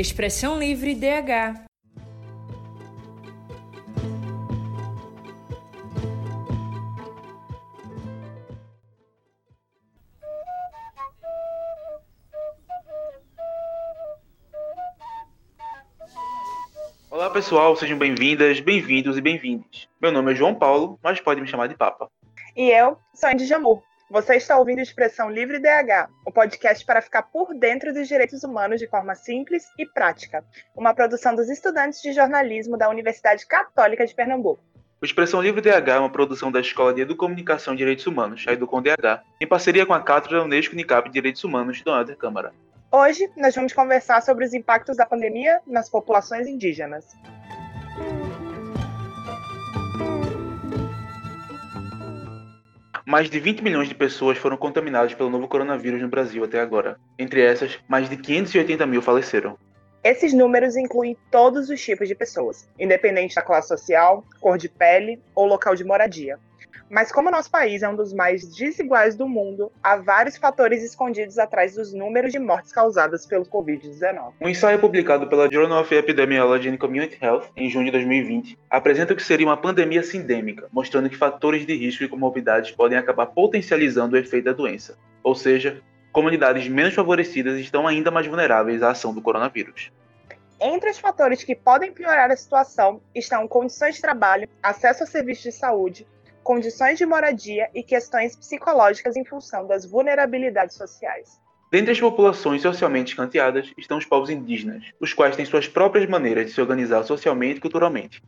[0.00, 1.66] Expressão Livre DH.
[17.10, 19.88] Olá pessoal, sejam bem-vindas, bem-vindos e bem-vindes.
[20.00, 22.08] Meu nome é João Paulo, mas pode me chamar de Papa.
[22.56, 23.82] E eu sou Andy Jamur.
[24.10, 28.42] Você está ouvindo Expressão Livre DH, o um podcast para ficar por dentro dos direitos
[28.42, 30.42] humanos de forma simples e prática.
[30.74, 34.62] Uma produção dos estudantes de jornalismo da Universidade Católica de Pernambuco.
[34.98, 38.52] O Expressão Livre DH é uma produção da Escola de Educomunicação e Direitos Humanos, a
[38.54, 42.54] Educom DH, em parceria com a Cátedra Unesco Unicap de Direitos Humanos, do Alder Câmara.
[42.90, 47.04] Hoje, nós vamos conversar sobre os impactos da pandemia nas populações indígenas.
[53.08, 57.00] Mais de 20 milhões de pessoas foram contaminadas pelo novo coronavírus no Brasil até agora.
[57.18, 59.56] Entre essas, mais de 580 mil faleceram.
[60.04, 65.18] Esses números incluem todos os tipos de pessoas, independente da classe social, cor de pele
[65.34, 66.38] ou local de moradia.
[66.90, 71.38] Mas como nosso país é um dos mais desiguais do mundo, há vários fatores escondidos
[71.38, 74.32] atrás dos números de mortes causadas pelo Covid-19.
[74.40, 79.12] Um ensaio publicado pela Journal of Epidemiology and Community Health em junho de 2020 apresenta
[79.12, 83.26] o que seria uma pandemia sindêmica, mostrando que fatores de risco e comorbidades podem acabar
[83.26, 84.96] potencializando o efeito da doença.
[85.22, 89.92] Ou seja, comunidades menos favorecidas estão ainda mais vulneráveis à ação do coronavírus.
[90.60, 95.44] Entre os fatores que podem piorar a situação estão condições de trabalho, acesso a serviços
[95.44, 96.06] de saúde,
[96.48, 101.38] condições de moradia e questões psicológicas em função das vulnerabilidades sociais.
[101.70, 106.46] Dentre as populações socialmente escanteadas estão os povos indígenas, os quais têm suas próprias maneiras
[106.46, 108.22] de se organizar socialmente e culturalmente.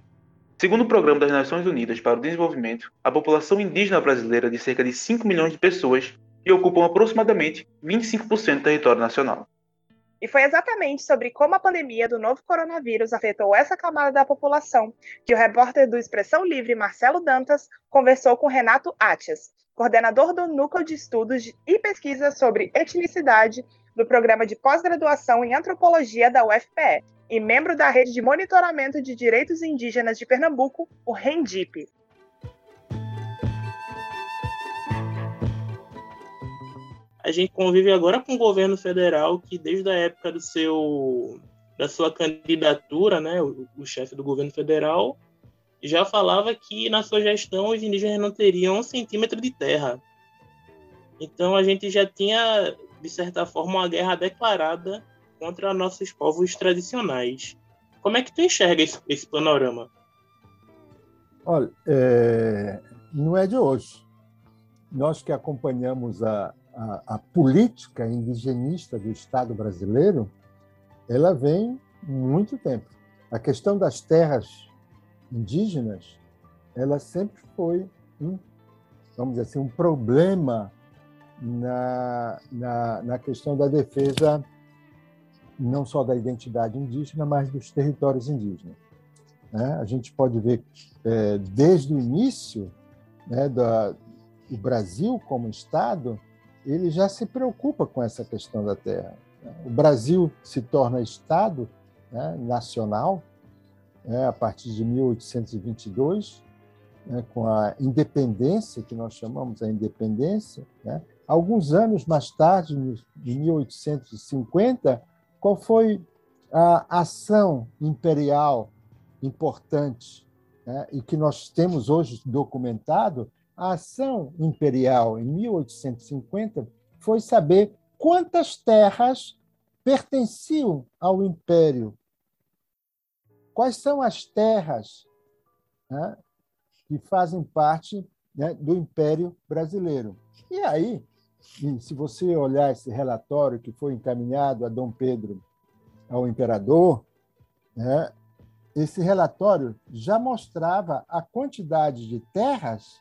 [0.61, 4.59] Segundo o Programa das Nações Unidas para o Desenvolvimento, a população indígena brasileira é de
[4.59, 6.13] cerca de 5 milhões de pessoas
[6.45, 9.49] e ocupam aproximadamente 25% do território nacional.
[10.21, 14.93] E foi exatamente sobre como a pandemia do novo coronavírus afetou essa camada da população
[15.25, 20.85] que o repórter do Expressão Livre, Marcelo Dantas, conversou com Renato Atias, coordenador do Núcleo
[20.85, 23.65] de Estudos e Pesquisa sobre Etnicidade
[23.97, 29.15] do Programa de Pós-Graduação em Antropologia da UFPE e membro da Rede de Monitoramento de
[29.15, 31.89] Direitos Indígenas de Pernambuco, o RENDIP.
[37.31, 41.41] A gente convive agora com o governo federal que desde a época do seu
[41.79, 45.17] da sua candidatura, né, o, o chefe do governo federal
[45.83, 49.99] já falava que na sua gestão os indígenas não teriam um centímetro de terra.
[51.19, 55.03] Então a gente já tinha de certa forma uma guerra declarada
[55.39, 57.57] contra nossos povos tradicionais.
[58.03, 59.89] Como é que tu enxerga esse, esse panorama?
[61.47, 62.79] Olha, é,
[63.13, 64.05] não é de hoje.
[64.93, 70.31] Nós que acompanhamos a, a, a, política indigenista do Estado brasileiro,
[71.09, 72.87] ela vem muito tempo.
[73.31, 74.69] A questão das terras
[75.31, 76.19] indígenas,
[76.75, 77.89] ela sempre foi
[78.21, 78.39] um,
[79.17, 80.73] vamos dizer assim, um problema
[81.41, 84.45] na, na, na questão da defesa
[85.59, 88.77] não só da identidade indígena, mas dos territórios indígenas.
[89.53, 89.79] Né?
[89.81, 90.65] A gente pode ver
[91.05, 92.73] é, desde o início
[93.27, 96.19] né, da, do Brasil como Estado,
[96.65, 99.15] ele já se preocupa com essa questão da terra.
[99.65, 101.69] O Brasil se torna Estado
[102.13, 103.23] né, nacional
[104.05, 106.43] né, a partir de 1822,
[107.07, 110.67] né, com a independência, que nós chamamos a independência.
[110.85, 111.01] Né.
[111.27, 115.03] Alguns anos mais tarde, em 1850,
[115.39, 116.05] qual foi
[116.53, 118.71] a ação imperial
[119.23, 120.27] importante
[120.67, 126.67] né, e que nós temos hoje documentado a ação imperial em 1850
[126.99, 129.39] foi saber quantas terras
[129.85, 131.95] pertenciam ao império.
[133.53, 135.07] Quais são as terras
[135.91, 136.17] né,
[136.89, 140.19] que fazem parte né, do Império Brasileiro?
[140.51, 141.05] E aí,
[141.81, 145.45] se você olhar esse relatório que foi encaminhado a Dom Pedro,
[146.09, 147.05] ao imperador,
[147.77, 148.11] né,
[148.75, 152.99] esse relatório já mostrava a quantidade de terras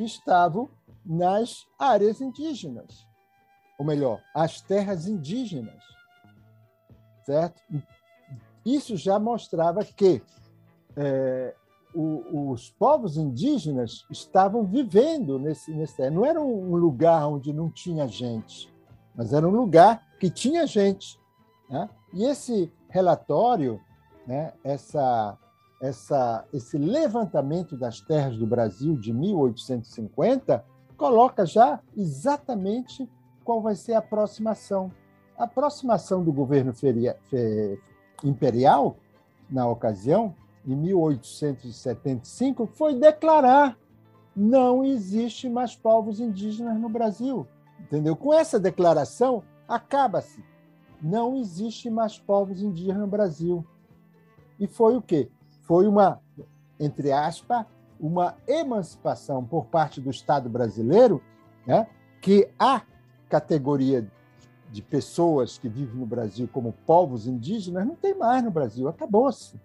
[0.00, 0.70] que estavam
[1.04, 3.06] nas áreas indígenas,
[3.78, 5.82] ou melhor, as terras indígenas,
[7.22, 7.62] certo?
[8.64, 10.22] Isso já mostrava que
[10.96, 11.54] é,
[11.94, 16.08] o, os povos indígenas estavam vivendo nesse, nesse.
[16.08, 18.72] Não era um lugar onde não tinha gente,
[19.14, 21.20] mas era um lugar que tinha gente.
[21.68, 21.88] Né?
[22.14, 23.78] E esse relatório,
[24.26, 25.38] né, essa
[25.80, 30.64] essa, esse levantamento das terras do Brasil de 1850
[30.96, 33.08] coloca já exatamente
[33.42, 34.92] qual vai ser a aproximação.
[35.38, 37.80] A aproximação do governo feria, fe,
[38.22, 38.96] imperial,
[39.48, 40.34] na ocasião,
[40.66, 43.78] em 1875, foi declarar
[44.36, 47.46] não existe mais povos indígenas no Brasil.
[47.80, 48.14] Entendeu?
[48.14, 50.44] Com essa declaração, acaba-se.
[51.02, 53.64] Não existe mais povos indígenas no Brasil.
[54.58, 55.30] E foi o quê?
[55.70, 56.20] Foi uma,
[56.80, 57.64] entre aspas,
[58.00, 61.22] uma emancipação por parte do Estado brasileiro,
[61.64, 61.86] né,
[62.20, 62.82] que a
[63.28, 64.04] categoria
[64.68, 69.60] de pessoas que vivem no Brasil como povos indígenas não tem mais no Brasil, acabou-se.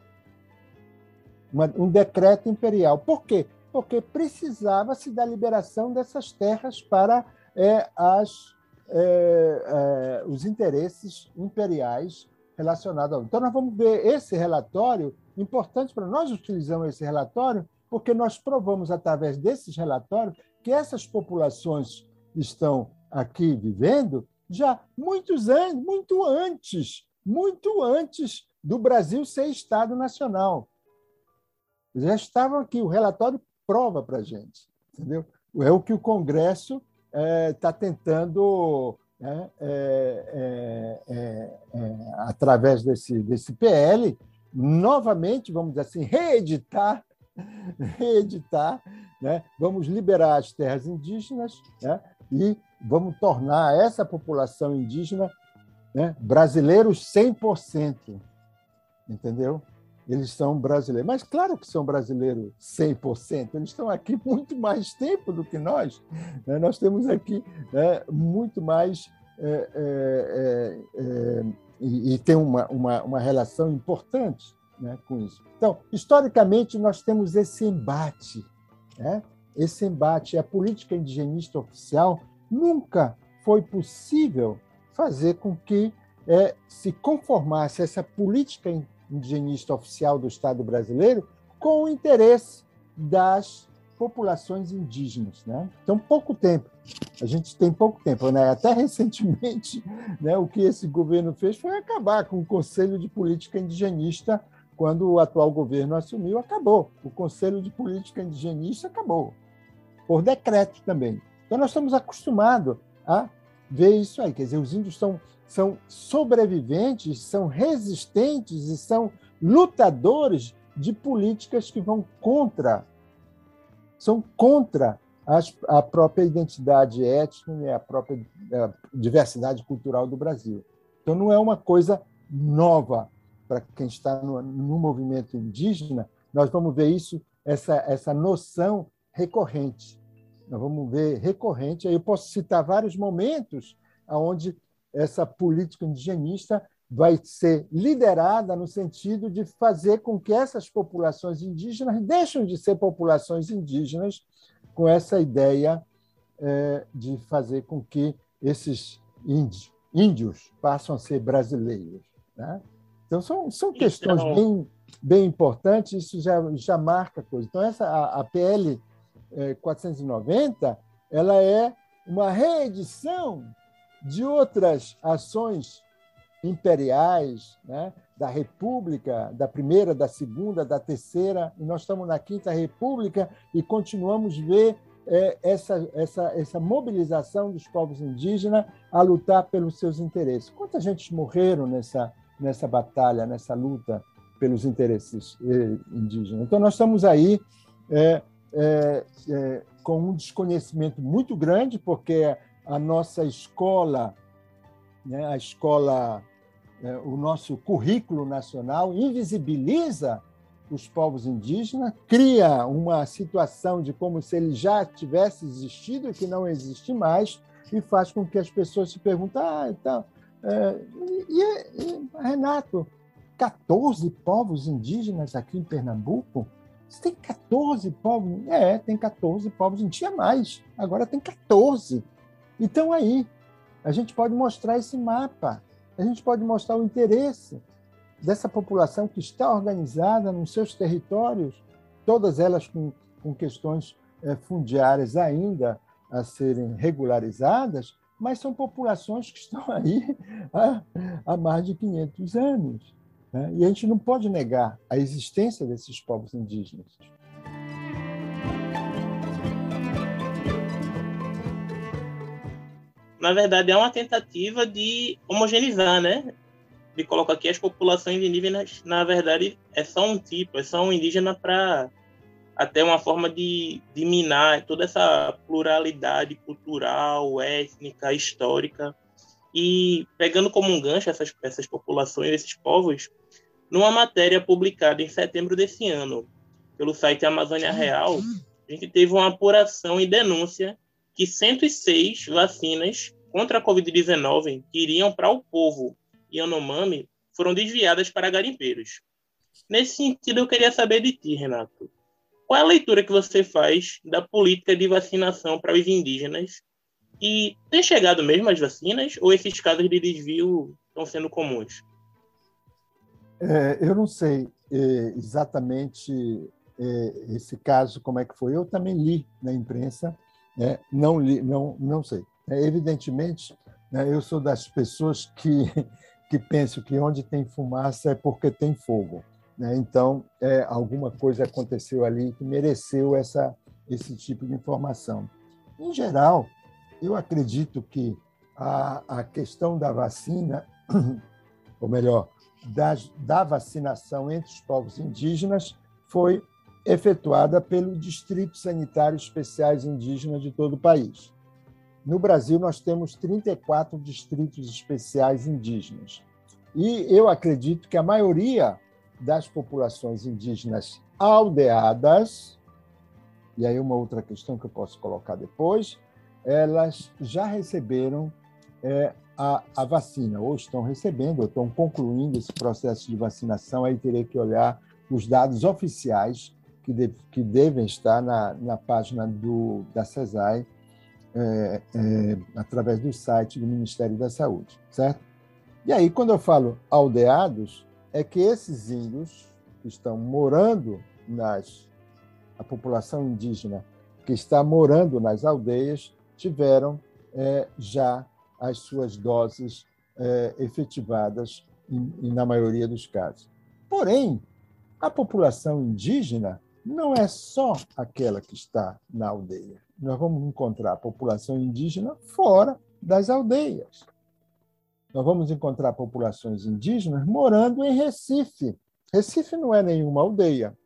[1.75, 2.99] Um decreto imperial.
[2.99, 3.47] Por quê?
[3.71, 7.25] Porque precisava-se da liberação dessas terras para
[7.55, 8.55] é, as,
[8.89, 13.23] é, é, os interesses imperiais relacionados ao.
[13.23, 18.91] Então, nós vamos ver esse relatório, importante para nós utilizamos esse relatório, porque nós provamos,
[18.91, 27.81] através desses relatórios, que essas populações estão aqui vivendo já muitos anos, muito antes, muito
[27.81, 30.67] antes do Brasil ser Estado Nacional.
[31.93, 35.25] Já estavam aqui, o relatório prova para a gente, entendeu?
[35.61, 36.81] É o que o Congresso
[37.51, 44.17] está é, tentando, né, é, é, é, é, através desse, desse PL,
[44.55, 47.03] novamente, vamos dizer assim, reeditar,
[47.97, 48.81] reeditar,
[49.21, 49.43] né?
[49.59, 51.99] vamos liberar as terras indígenas né?
[52.31, 52.57] e
[52.87, 55.29] vamos tornar essa população indígena
[55.93, 58.19] né, brasileiros 100%.
[59.09, 59.61] Entendeu?
[60.07, 61.07] Eles são brasileiros.
[61.07, 63.49] Mas claro que são brasileiros 100%.
[63.53, 66.01] Eles estão aqui muito mais tempo do que nós.
[66.45, 66.57] Né?
[66.59, 67.43] Nós temos aqui
[67.73, 69.09] né, muito mais.
[69.37, 75.43] É, é, é, é e, e, tem uma, uma, uma relação importante né, com isso.
[75.57, 78.45] Então, historicamente, nós temos esse embate.
[78.97, 79.21] Né?
[79.55, 80.37] Esse embate.
[80.37, 82.19] A política indigenista oficial
[82.49, 84.59] nunca foi possível
[84.93, 85.93] fazer com que
[86.27, 88.69] é, se conformasse essa política
[89.09, 91.27] indigenista oficial do Estado brasileiro
[91.59, 92.63] com o interesse
[92.95, 95.43] das populações indígenas.
[95.45, 95.69] Né?
[95.83, 96.69] Então, pouco tempo.
[97.21, 98.31] A gente tem pouco tempo.
[98.31, 98.49] Né?
[98.49, 99.83] Até recentemente,
[100.21, 104.41] né, o que esse governo fez foi acabar com o Conselho de Política Indigenista
[104.75, 106.91] quando o atual governo assumiu, acabou.
[107.03, 109.33] O Conselho de Política Indigenista acabou.
[110.05, 111.21] Por decreto também.
[111.45, 112.75] Então, nós estamos acostumados
[113.07, 113.29] a
[113.69, 114.33] ver isso aí.
[114.33, 121.79] Quer dizer, os índios são, são sobreviventes, são resistentes e são lutadores de políticas que
[121.79, 122.85] vão contra,
[123.97, 130.63] são contra as, a própria identidade étnica e a própria a diversidade cultural do Brasil.
[131.01, 133.09] Então, não é uma coisa nova
[133.47, 136.09] para quem está no, no movimento indígena.
[136.33, 139.99] Nós vamos ver isso, essa, essa noção recorrente
[140.47, 141.87] nós vamos ver recorrente.
[141.87, 143.77] Eu posso citar vários momentos
[144.07, 144.55] onde
[144.93, 152.01] essa política indigenista vai ser liderada no sentido de fazer com que essas populações indígenas
[152.01, 154.25] deixem de ser populações indígenas
[154.73, 155.83] com essa ideia
[156.39, 162.05] é, de fazer com que esses índios, índios passem a ser brasileiros.
[162.35, 162.61] Né?
[163.07, 164.35] Então, são, são questões então...
[164.35, 164.71] bem,
[165.01, 167.47] bem importantes, isso já, já marca coisa.
[167.47, 168.79] Então, essa, a, a PL
[169.61, 170.77] 490, é,
[171.17, 171.73] ela é
[172.07, 173.43] uma reedição
[174.03, 175.83] de outras ações
[176.45, 177.93] imperiais, né?
[178.17, 183.61] da República, da primeira, da segunda, da terceira, e nós estamos na quinta República e
[183.61, 190.49] continuamos ver é, essa, essa, essa mobilização dos povos indígenas a lutar pelos seus interesses.
[190.49, 194.03] Quanta gente morreram nessa, nessa batalha, nessa luta
[194.39, 196.41] pelos interesses eh, indígenas?
[196.41, 197.39] Então, nós estamos aí
[197.89, 198.21] é,
[198.53, 202.35] é, é, com um desconhecimento muito grande, porque
[202.65, 204.15] a nossa escola,
[205.05, 206.23] né, a escola,
[207.03, 210.21] o nosso currículo nacional invisibiliza
[210.69, 216.27] os povos indígenas, cria uma situação de como se ele já tivesse existido e que
[216.27, 217.39] não existe mais,
[217.71, 220.05] e faz com que as pessoas se perguntem: ah, então,
[220.43, 220.79] é,
[221.27, 222.85] e, e, Renato,
[223.37, 226.47] 14 povos indígenas aqui em Pernambuco?
[226.87, 228.47] Você tem 14 povos?
[228.47, 229.81] É, tem 14 povos.
[229.81, 230.63] Não tinha mais.
[230.77, 232.03] Agora tem 14.
[232.59, 233.27] Então aí,
[233.83, 235.61] a gente pode mostrar esse mapa.
[235.97, 237.61] A gente pode mostrar o interesse
[238.21, 241.63] dessa população que está organizada nos seus territórios,
[242.05, 245.79] todas elas com, com questões é, fundiárias ainda
[246.11, 250.17] a serem regularizadas, mas são populações que estão aí
[250.53, 250.81] há,
[251.25, 252.95] há mais de 500 anos.
[253.31, 253.53] Né?
[253.55, 256.97] E a gente não pode negar a existência desses povos indígenas.
[263.25, 266.31] Na verdade, é uma tentativa de homogeneizar, né?
[266.95, 270.93] de colocar aqui as populações indígenas, na verdade, é só um tipo, é só um
[270.93, 271.89] indígena para
[272.55, 278.95] até uma forma de, de minar toda essa pluralidade cultural, étnica, histórica.
[279.55, 283.09] E pegando como um gancho essas, essas populações, esses povos,
[283.71, 286.29] numa matéria publicada em setembro desse ano
[286.77, 288.19] pelo site Amazônia Real,
[288.69, 290.77] a gente teve uma apuração e denúncia
[291.15, 295.97] que 106 vacinas contra a Covid-19 que iriam para o povo
[296.33, 299.01] Yanomami foram desviadas para garimpeiros.
[299.69, 301.89] Nesse sentido, eu queria saber de ti, Renato.
[302.47, 306.61] Qual é a leitura que você faz da política de vacinação para os indígenas?
[307.21, 311.81] E tem chegado mesmo as vacinas ou esses casos de desvio estão sendo comuns?
[313.39, 314.77] É, eu não sei é,
[315.17, 316.11] exatamente
[316.79, 318.55] é, esse caso como é que foi.
[318.55, 320.15] Eu também li na imprensa,
[320.57, 320.79] né?
[320.91, 322.23] não li, não não sei.
[322.49, 323.57] É, evidentemente,
[323.91, 325.65] né, eu sou das pessoas que
[326.29, 329.23] que pensam que onde tem fumaça é porque tem fogo.
[329.57, 329.75] Né?
[329.75, 333.55] Então, é, alguma coisa aconteceu ali que mereceu essa,
[333.89, 335.29] esse tipo de informação.
[335.79, 336.47] Em geral,
[337.01, 338.17] eu acredito que
[338.55, 340.65] a, a questão da vacina,
[341.79, 342.29] ou melhor,
[342.67, 346.41] da, da vacinação entre os povos indígenas, foi
[346.85, 351.33] efetuada pelo Distrito Sanitário Especiais Indígenas de todo o país.
[352.05, 356.21] No Brasil, nós temos 34 distritos especiais indígenas.
[356.75, 358.79] E eu acredito que a maioria
[359.19, 362.59] das populações indígenas aldeadas,
[363.57, 365.97] e aí uma outra questão que eu posso colocar depois,
[366.43, 368.31] elas já receberam
[368.83, 373.97] é, a, a, vacina, ou estão recebendo, ou estão concluindo esse processo de vacinação, aí
[373.97, 376.53] terei que olhar os dados oficiais
[376.85, 380.65] que, de, que devem estar na, na página do, da CESAI,
[381.33, 385.19] é, é, através do site do Ministério da Saúde, certo?
[385.83, 389.51] E aí, quando eu falo aldeados, é que esses índios
[389.81, 391.89] que estão morando nas.
[392.57, 393.83] a população indígena
[394.25, 396.99] que está morando nas aldeias tiveram
[397.33, 398.25] é, já
[398.59, 399.85] as suas doses
[400.17, 403.47] é, efetivadas, na maioria dos casos.
[403.87, 404.41] Porém,
[404.99, 410.97] a população indígena não é só aquela que está na aldeia nós vamos encontrar a
[410.97, 414.05] população indígena fora das aldeias.
[415.13, 418.77] Nós vamos encontrar populações indígenas morando em Recife.
[419.13, 420.77] Recife não é nenhuma aldeia,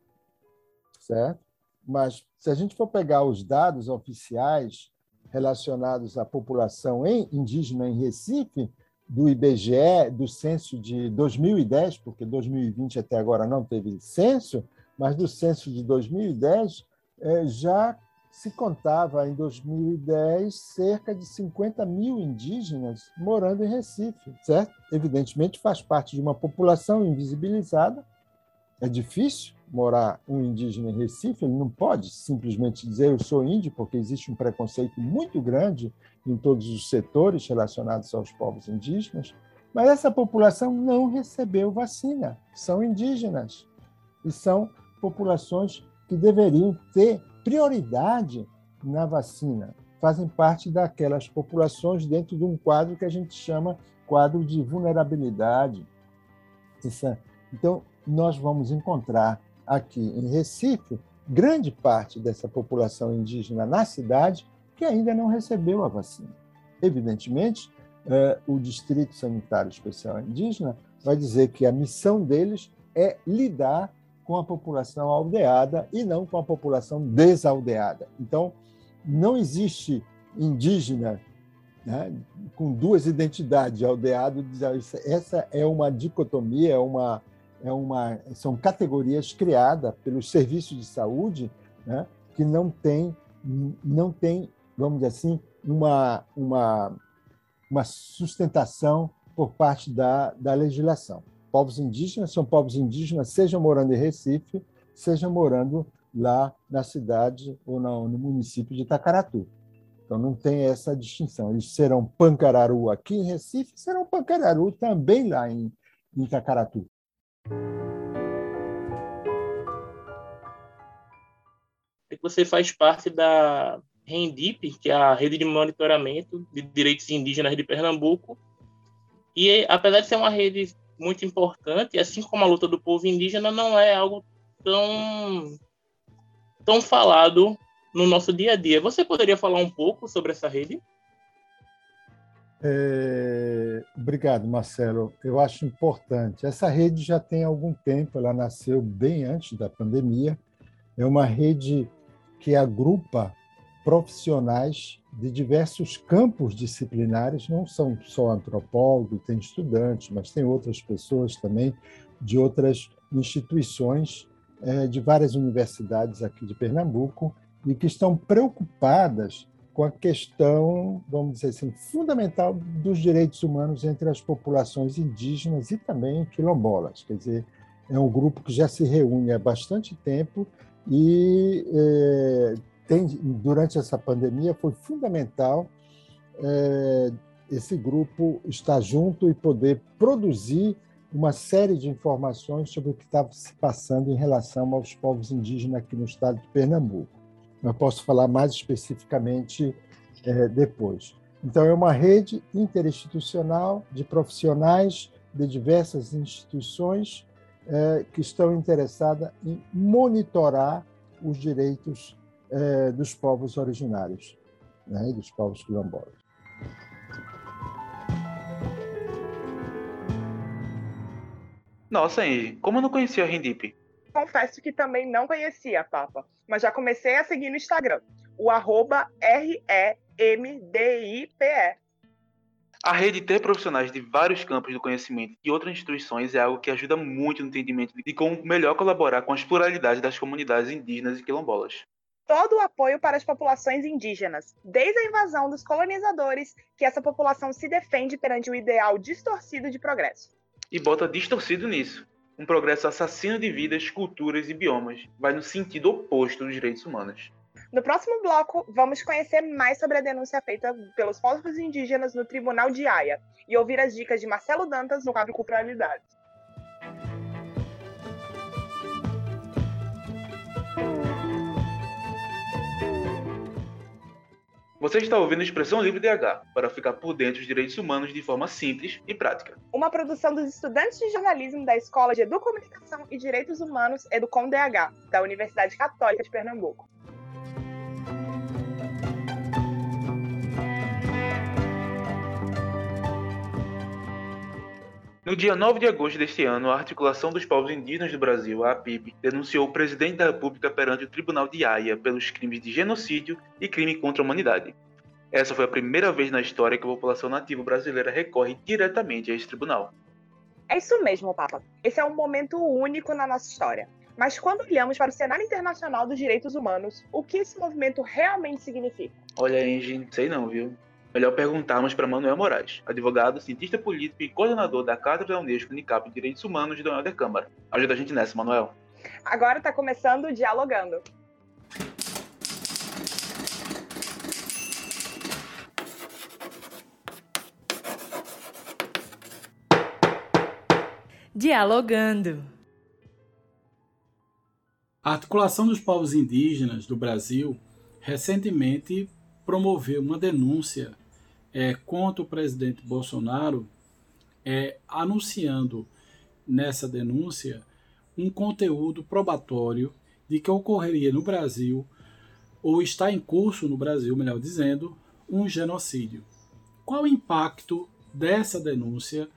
[1.00, 1.40] certo?
[1.84, 4.92] Mas se a gente for pegar os dados oficiais
[5.30, 8.70] relacionados à população indígena em Recife,
[9.08, 14.62] do IBGE, do censo de 2010, porque 2020 até agora não teve censo,
[15.00, 16.84] mas do censo de 2010
[17.22, 17.98] eh, já
[18.30, 24.74] se contava em 2010 cerca de 50 mil indígenas morando em Recife, certo?
[24.92, 28.04] Evidentemente faz parte de uma população invisibilizada.
[28.78, 33.72] É difícil morar um indígena em Recife, ele não pode simplesmente dizer eu sou índio,
[33.72, 35.94] porque existe um preconceito muito grande
[36.26, 39.34] em todos os setores relacionados aos povos indígenas.
[39.72, 43.66] Mas essa população não recebeu vacina, são indígenas
[44.24, 44.68] e são
[45.00, 48.46] populações que deveriam ter prioridade
[48.82, 54.44] na vacina, fazem parte daquelas populações dentro de um quadro que a gente chama quadro
[54.44, 55.86] de vulnerabilidade.
[57.52, 64.84] Então, nós vamos encontrar aqui em Recife grande parte dessa população indígena na cidade que
[64.84, 66.34] ainda não recebeu a vacina.
[66.82, 67.70] Evidentemente,
[68.06, 73.92] eh, o Distrito Sanitário Especial Indígena vai dizer que a missão deles é lidar
[74.30, 78.06] com a população aldeada e não com a população desaldeada.
[78.20, 78.52] Então,
[79.04, 80.04] não existe
[80.38, 81.20] indígena
[81.84, 82.12] né,
[82.54, 84.54] com duas identidades, aldeado e.
[85.04, 87.20] Essa é uma dicotomia, é uma,
[87.60, 91.50] é uma, são categorias criadas pelos serviços de saúde
[91.84, 92.06] né,
[92.36, 93.16] que não tem,
[93.82, 96.96] não tem, vamos dizer assim, uma, uma,
[97.68, 101.20] uma sustentação por parte da, da legislação
[101.50, 104.64] povos indígenas são povos indígenas, sejam morando em Recife,
[104.94, 109.48] sejam morando lá na cidade ou no, município de Itacaratu.
[110.04, 111.50] Então não tem essa distinção.
[111.50, 115.72] Eles serão pancararu aqui em Recife, serão pancararu também lá em,
[116.16, 116.84] Itacaratu.
[122.20, 127.62] Você faz parte da RENDIP, que é a Rede de Monitoramento de Direitos Indígenas de
[127.62, 128.36] Pernambuco.
[129.36, 133.50] E apesar de ser uma rede muito importante, assim como a luta do povo indígena
[133.50, 134.24] não é algo
[134.62, 135.58] tão
[136.64, 137.56] tão falado
[137.94, 138.80] no nosso dia a dia.
[138.80, 140.80] Você poderia falar um pouco sobre essa rede?
[142.62, 143.82] É...
[143.96, 145.12] Obrigado, Marcelo.
[145.24, 146.44] Eu acho importante.
[146.44, 150.38] Essa rede já tem algum tempo, ela nasceu bem antes da pandemia.
[150.96, 151.90] É uma rede
[152.38, 153.34] que agrupa
[153.84, 161.36] profissionais de diversos campos disciplinares, não são só antropólogos, tem estudantes, mas tem outras pessoas
[161.36, 161.74] também
[162.20, 164.28] de outras instituições
[164.62, 167.34] é, de várias universidades aqui de Pernambuco
[167.66, 174.08] e que estão preocupadas com a questão, vamos dizer assim, fundamental dos direitos humanos entre
[174.08, 177.02] as populações indígenas e também quilombolas.
[177.02, 177.46] Quer dizer,
[177.88, 180.46] é um grupo que já se reúne há bastante tempo
[180.88, 182.29] e é,
[182.90, 185.68] tem, durante essa pandemia foi fundamental
[186.42, 187.12] é,
[187.48, 190.76] esse grupo estar junto e poder produzir
[191.12, 195.82] uma série de informações sobre o que estava se passando em relação aos povos indígenas
[195.82, 197.06] aqui no estado de Pernambuco.
[197.62, 199.72] Eu posso falar mais especificamente
[200.24, 201.14] é, depois.
[201.44, 207.24] Então, é uma rede interinstitucional de profissionais de diversas instituições
[207.68, 210.84] é, que estão interessadas em monitorar
[211.22, 212.16] os direitos
[212.50, 214.38] é, dos povos originários
[214.86, 216.20] né, e dos povos quilombolas.
[221.90, 223.76] Nossa, Angie, como eu não conhecia a Rendip?
[224.12, 228.00] Confesso que também não conhecia, Papa, mas já comecei a seguir no Instagram,
[228.38, 230.00] o arroba R-E-M-D-I-P-E.
[232.82, 236.70] A rede ter profissionais de vários campos do conhecimento e outras instituições é algo que
[236.70, 241.22] ajuda muito no entendimento de como melhor colaborar com as pluralidades das comunidades indígenas e
[241.22, 241.84] quilombolas.
[242.30, 247.52] Todo o apoio para as populações indígenas, desde a invasão dos colonizadores, que essa população
[247.52, 250.30] se defende perante o ideal distorcido de progresso
[250.70, 252.06] e bota distorcido nisso.
[252.38, 255.06] Um progresso assassino de vidas, culturas e biomas.
[255.18, 257.32] Vai no sentido oposto dos direitos humanos.
[257.72, 262.70] No próximo bloco, vamos conhecer mais sobre a denúncia feita pelos povos indígenas no Tribunal
[262.70, 266.02] de Haia e ouvir as dicas de Marcelo Dantas no quadro Culturalidade.
[274.80, 278.48] Você está ouvindo Expressão Livre DH para ficar por dentro dos direitos humanos de forma
[278.48, 279.58] simples e prática.
[279.70, 284.90] Uma produção dos estudantes de jornalismo da Escola de Educomunicação e Direitos Humanos Educom DH,
[285.10, 286.88] da Universidade Católica de Pernambuco.
[295.30, 298.72] No dia 9 de agosto deste ano, a Articulação dos Povos Indígenas do Brasil, a
[298.72, 303.38] APIB, denunciou o presidente da República perante o Tribunal de Haia pelos crimes de genocídio
[303.60, 304.74] e crime contra a humanidade.
[305.30, 309.34] Essa foi a primeira vez na história que a população nativa brasileira recorre diretamente a
[309.36, 309.94] esse tribunal.
[310.68, 311.62] É isso mesmo, Papa.
[311.84, 313.88] Esse é um momento único na nossa história.
[314.16, 318.62] Mas quando olhamos para o cenário internacional dos direitos humanos, o que esse movimento realmente
[318.62, 319.14] significa?
[319.38, 320.76] Olha, Angie, sei não, viu?
[321.12, 326.08] Melhor perguntarmos para Manuel Moraes, advogado, cientista político e coordenador da Cátedra da Unesco Unicap
[326.08, 327.50] de Direitos Humanos de Dona Câmara.
[327.68, 328.72] Ajuda a gente nessa, Manuel.
[329.24, 331.02] Agora está começando o Dialogando.
[341.34, 342.44] Dialogando.
[345.02, 347.58] A Articulação dos Povos Indígenas do Brasil
[348.00, 349.08] recentemente
[349.44, 350.99] promoveu uma denúncia
[351.52, 353.68] é, contra o presidente Bolsonaro,
[354.44, 355.86] é, anunciando
[356.46, 357.62] nessa denúncia
[358.16, 359.92] um conteúdo probatório
[360.28, 361.86] de que ocorreria no Brasil,
[362.62, 364.96] ou está em curso no Brasil, melhor dizendo,
[365.28, 366.24] um genocídio.
[366.84, 369.28] Qual o impacto dessa denúncia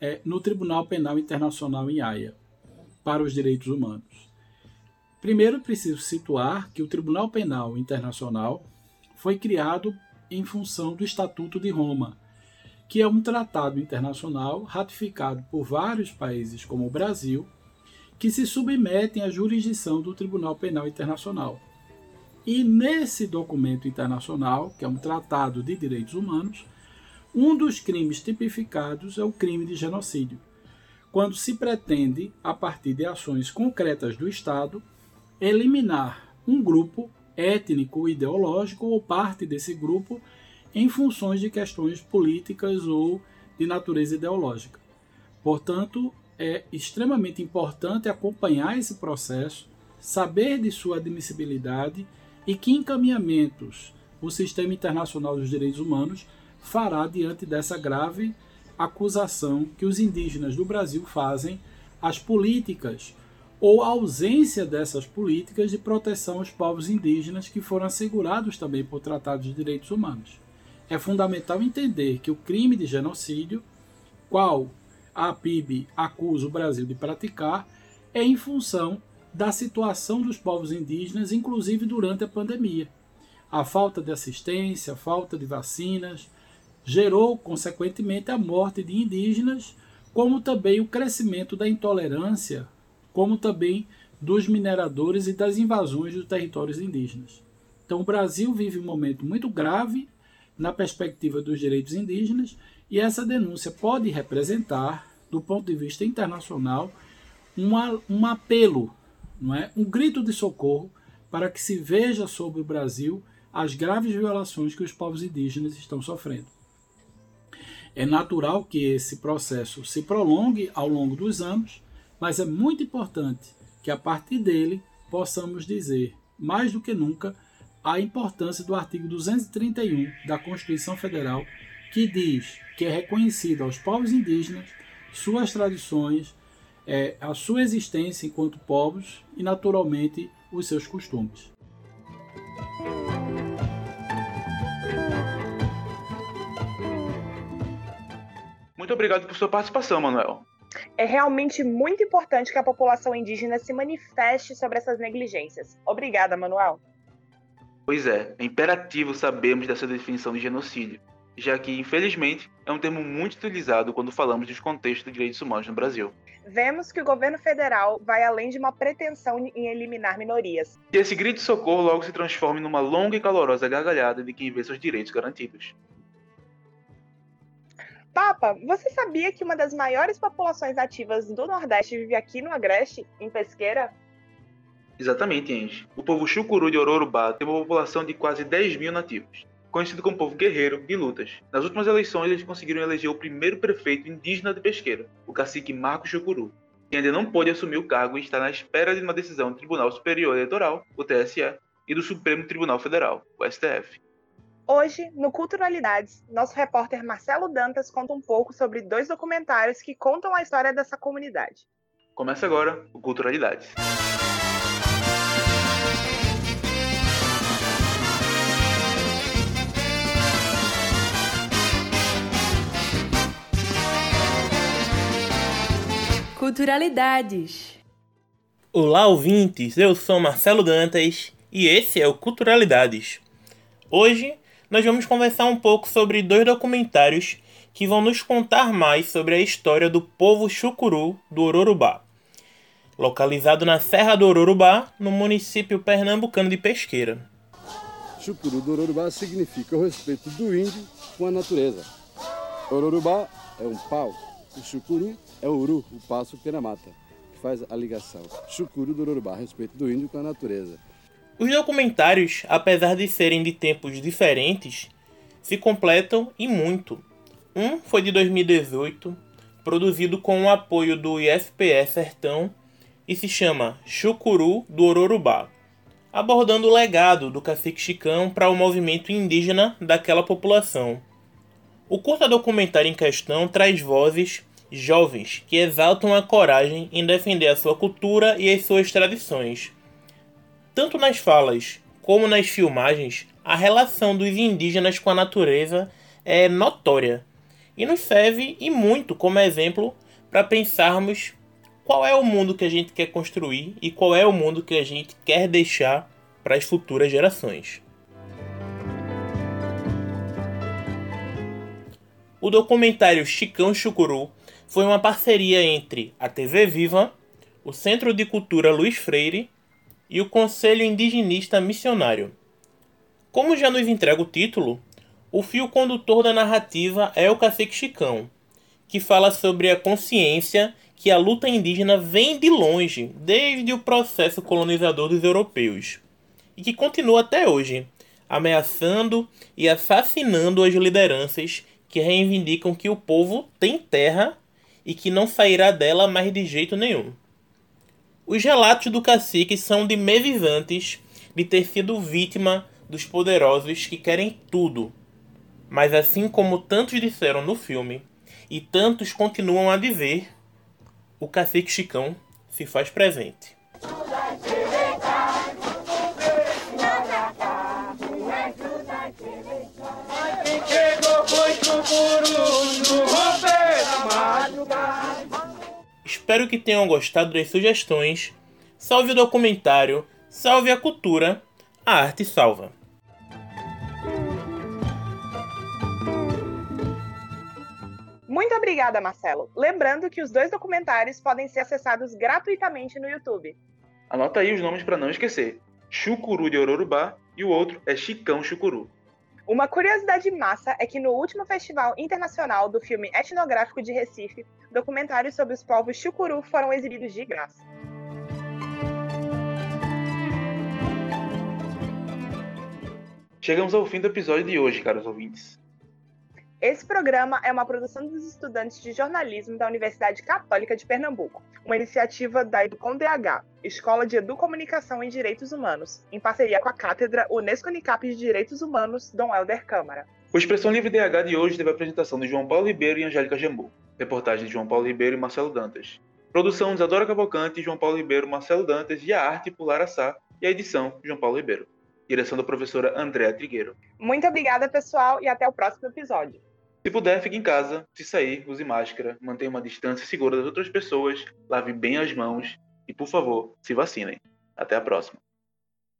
[0.00, 2.34] é, no Tribunal Penal Internacional em Haia
[3.04, 4.30] para os direitos humanos?
[5.20, 8.64] Primeiro, preciso situar que o Tribunal Penal Internacional
[9.14, 9.94] foi criado
[10.34, 12.16] em função do Estatuto de Roma,
[12.88, 17.46] que é um tratado internacional ratificado por vários países, como o Brasil,
[18.18, 21.60] que se submetem à jurisdição do Tribunal Penal Internacional.
[22.46, 26.66] E nesse documento internacional, que é um tratado de direitos humanos,
[27.34, 30.38] um dos crimes tipificados é o crime de genocídio,
[31.10, 34.82] quando se pretende, a partir de ações concretas do Estado,
[35.40, 40.20] eliminar um grupo étnico, ideológico ou parte desse grupo
[40.74, 43.20] em funções de questões políticas ou
[43.58, 44.80] de natureza ideológica.
[45.42, 49.68] Portanto, é extremamente importante acompanhar esse processo,
[50.00, 52.06] saber de sua admissibilidade
[52.46, 56.26] e que encaminhamentos o Sistema Internacional dos Direitos Humanos
[56.60, 58.34] fará diante dessa grave
[58.78, 61.60] acusação que os indígenas do Brasil fazem
[62.00, 63.14] às políticas
[63.64, 68.98] ou a ausência dessas políticas de proteção aos povos indígenas que foram assegurados também por
[68.98, 70.40] tratados de direitos humanos.
[70.90, 73.62] é fundamental entender que o crime de genocídio,
[74.28, 74.68] qual
[75.14, 77.68] a PIB acusa o Brasil de praticar,
[78.12, 79.00] é em função
[79.32, 82.88] da situação dos povos indígenas, inclusive durante a pandemia.
[83.48, 86.28] A falta de assistência, a falta de vacinas,
[86.84, 89.76] gerou, consequentemente, a morte de indígenas,
[90.12, 92.68] como também o crescimento da intolerância,
[93.12, 93.86] como também
[94.20, 97.42] dos mineradores e das invasões dos territórios indígenas.
[97.84, 100.08] Então, o Brasil vive um momento muito grave
[100.56, 102.56] na perspectiva dos direitos indígenas
[102.90, 106.92] e essa denúncia pode representar, do ponto de vista internacional,
[107.56, 108.94] uma, um apelo,
[109.40, 109.70] não é?
[109.76, 110.90] um grito de socorro
[111.30, 113.22] para que se veja sobre o Brasil
[113.52, 116.46] as graves violações que os povos indígenas estão sofrendo.
[117.94, 121.81] É natural que esse processo se prolongue ao longo dos anos,
[122.22, 124.80] mas é muito importante que a partir dele
[125.10, 127.34] possamos dizer, mais do que nunca,
[127.82, 131.44] a importância do artigo 231 da Constituição Federal,
[131.92, 134.68] que diz que é reconhecido aos povos indígenas
[135.12, 136.32] suas tradições,
[136.86, 141.50] é, a sua existência enquanto povos e, naturalmente, os seus costumes.
[148.78, 150.51] Muito obrigado por sua participação, Manuel.
[150.96, 155.78] É realmente muito importante que a população indígena se manifeste sobre essas negligências.
[155.86, 156.80] Obrigada, Manuel.
[157.84, 161.00] Pois é, é imperativo sabermos dessa definição de genocídio,
[161.36, 165.66] já que, infelizmente, é um termo muito utilizado quando falamos dos contextos de direitos humanos
[165.66, 166.12] no Brasil.
[166.46, 170.78] Vemos que o governo federal vai além de uma pretensão em eliminar minorias.
[170.90, 174.50] Que esse grito de socorro logo se transforme numa longa e calorosa gargalhada de quem
[174.50, 175.74] vê seus direitos garantidos.
[178.12, 183.06] Papa, você sabia que uma das maiores populações ativas do Nordeste vive aqui no Agreste,
[183.18, 183.90] em Pesqueira?
[184.98, 185.88] Exatamente, Ange.
[185.96, 190.18] O povo Chucuru de Ororubá tem uma população de quase 10 mil nativos, conhecido como
[190.18, 191.30] povo guerreiro de lutas.
[191.50, 196.06] Nas últimas eleições, eles conseguiram eleger o primeiro prefeito indígena de Pesqueira, o cacique Marco
[196.06, 196.52] Chucuru,
[196.90, 199.56] que ainda não pôde assumir o cargo e está na espera de uma decisão do
[199.56, 201.54] Tribunal Superior Eleitoral, o TSE,
[201.88, 203.98] e do Supremo Tribunal Federal, o STF.
[204.66, 210.32] Hoje, no Culturalidades, nosso repórter Marcelo Dantas conta um pouco sobre dois documentários que contam
[210.34, 211.66] a história dessa comunidade.
[212.14, 213.74] Começa agora o Culturalidades.
[226.38, 227.78] Culturalidades.
[228.72, 229.76] Olá, ouvintes!
[229.76, 233.20] Eu sou Marcelo Dantas e esse é o Culturalidades.
[233.90, 234.40] Hoje
[234.72, 237.36] nós vamos conversar um pouco sobre dois documentários
[237.74, 242.02] que vão nos contar mais sobre a história do povo chucuru do Ororubá.
[242.98, 247.28] Localizado na Serra do Ororubá, no município pernambucano de Pesqueira.
[248.18, 250.82] Chucuru do Ororubá significa o respeito do índio
[251.18, 251.84] com a natureza.
[252.70, 253.28] Ororubá
[253.60, 254.10] é um pau,
[254.56, 256.90] o chucuru é o uru, o passo que na mata,
[257.34, 258.22] que faz a ligação.
[258.48, 260.78] Chucuru do Ororubá, respeito do índio com a natureza.
[261.38, 264.88] Os documentários, apesar de serem de tempos diferentes,
[265.42, 267.02] se completam e muito.
[267.56, 269.16] Um foi de 2018,
[269.64, 272.54] produzido com o apoio do IFPE Sertão
[273.08, 275.48] e se chama Chucuru do Ororubá,
[276.12, 281.00] abordando o legado do cacique Chicão para o movimento indígena daquela população.
[281.88, 287.56] O curta documentário em questão traz vozes jovens que exaltam a coragem em defender a
[287.56, 289.72] sua cultura e as suas tradições
[290.74, 295.90] tanto nas falas como nas filmagens, a relação dos indígenas com a natureza
[296.24, 297.24] é notória
[297.76, 299.94] e nos serve e muito como exemplo
[300.30, 301.34] para pensarmos
[301.84, 304.78] qual é o mundo que a gente quer construir e qual é o mundo que
[304.78, 306.10] a gente quer deixar
[306.42, 307.82] para as futuras gerações.
[312.40, 314.30] O documentário Chicão Chucuru
[314.66, 317.12] foi uma parceria entre a TV Viva,
[317.64, 319.48] o Centro de Cultura Luiz Freire
[320.12, 322.32] e o Conselho Indigenista Missionário.
[323.30, 324.78] Como já nos entrega o título,
[325.32, 328.28] o fio condutor da narrativa é o Cacique Chicão,
[328.86, 334.42] que fala sobre a consciência que a luta indígena vem de longe, desde o processo
[334.42, 335.98] colonizador dos europeus,
[336.58, 337.86] e que continua até hoje,
[338.28, 344.36] ameaçando e assassinando as lideranças que reivindicam que o povo tem terra
[344.84, 347.14] e que não sairá dela mais de jeito nenhum.
[348.32, 350.98] Os relatos do cacique são de meses antes
[351.36, 354.90] de ter sido vítima dos poderosos que querem tudo.
[355.68, 358.00] Mas assim como tantos disseram no filme,
[358.48, 360.30] e tantos continuam a dizer,
[361.20, 362.16] o cacique Chicão
[362.48, 363.54] se faz presente.
[376.32, 378.34] Espero que tenham gostado das sugestões.
[378.78, 381.42] Salve o documentário, salve a cultura,
[381.84, 382.72] a arte salva.
[388.26, 389.50] Muito obrigada, Marcelo.
[389.54, 393.54] Lembrando que os dois documentários podem ser acessados gratuitamente no YouTube.
[394.08, 398.42] Anota aí os nomes para não esquecer: Chucuru de Ororubá e o outro é Chicão
[398.42, 398.90] Chucuru.
[399.52, 405.34] Uma curiosidade massa é que no último Festival Internacional do Filme Etnográfico de Recife, documentários
[405.34, 407.62] sobre os povos chucuru foram exibidos de graça.
[413.42, 415.60] Chegamos ao fim do episódio de hoje, caros ouvintes.
[416.62, 421.74] Esse programa é uma produção dos estudantes de jornalismo da Universidade Católica de Pernambuco, uma
[421.74, 427.26] iniciativa da Educom DH, Escola de Educomunicação e Direitos Humanos, em parceria com a Cátedra
[427.28, 430.06] Unesco Unicap de Direitos Humanos, Dom Helder Câmara.
[430.32, 433.36] O Expressão Livre DH de hoje teve a apresentação de João Paulo Ribeiro e Angélica
[433.36, 436.00] Jambu, reportagem de João Paulo Ribeiro e Marcelo Dantas,
[436.32, 440.16] produção de Isadora Cavalcante, João Paulo Ribeiro, Marcelo Dantas e a arte por Lara Sá
[440.40, 441.66] e a edição João Paulo Ribeiro.
[442.08, 443.76] Direção da professora Andréa Trigueiro.
[443.98, 446.40] Muito obrigada, pessoal, e até o próximo episódio.
[446.84, 447.86] Se puder, fique em casa.
[447.94, 452.58] Se sair, use máscara, mantenha uma distância segura das outras pessoas, lave bem as mãos
[452.88, 454.20] e, por favor, se vacinem.
[454.56, 455.20] Até a próxima.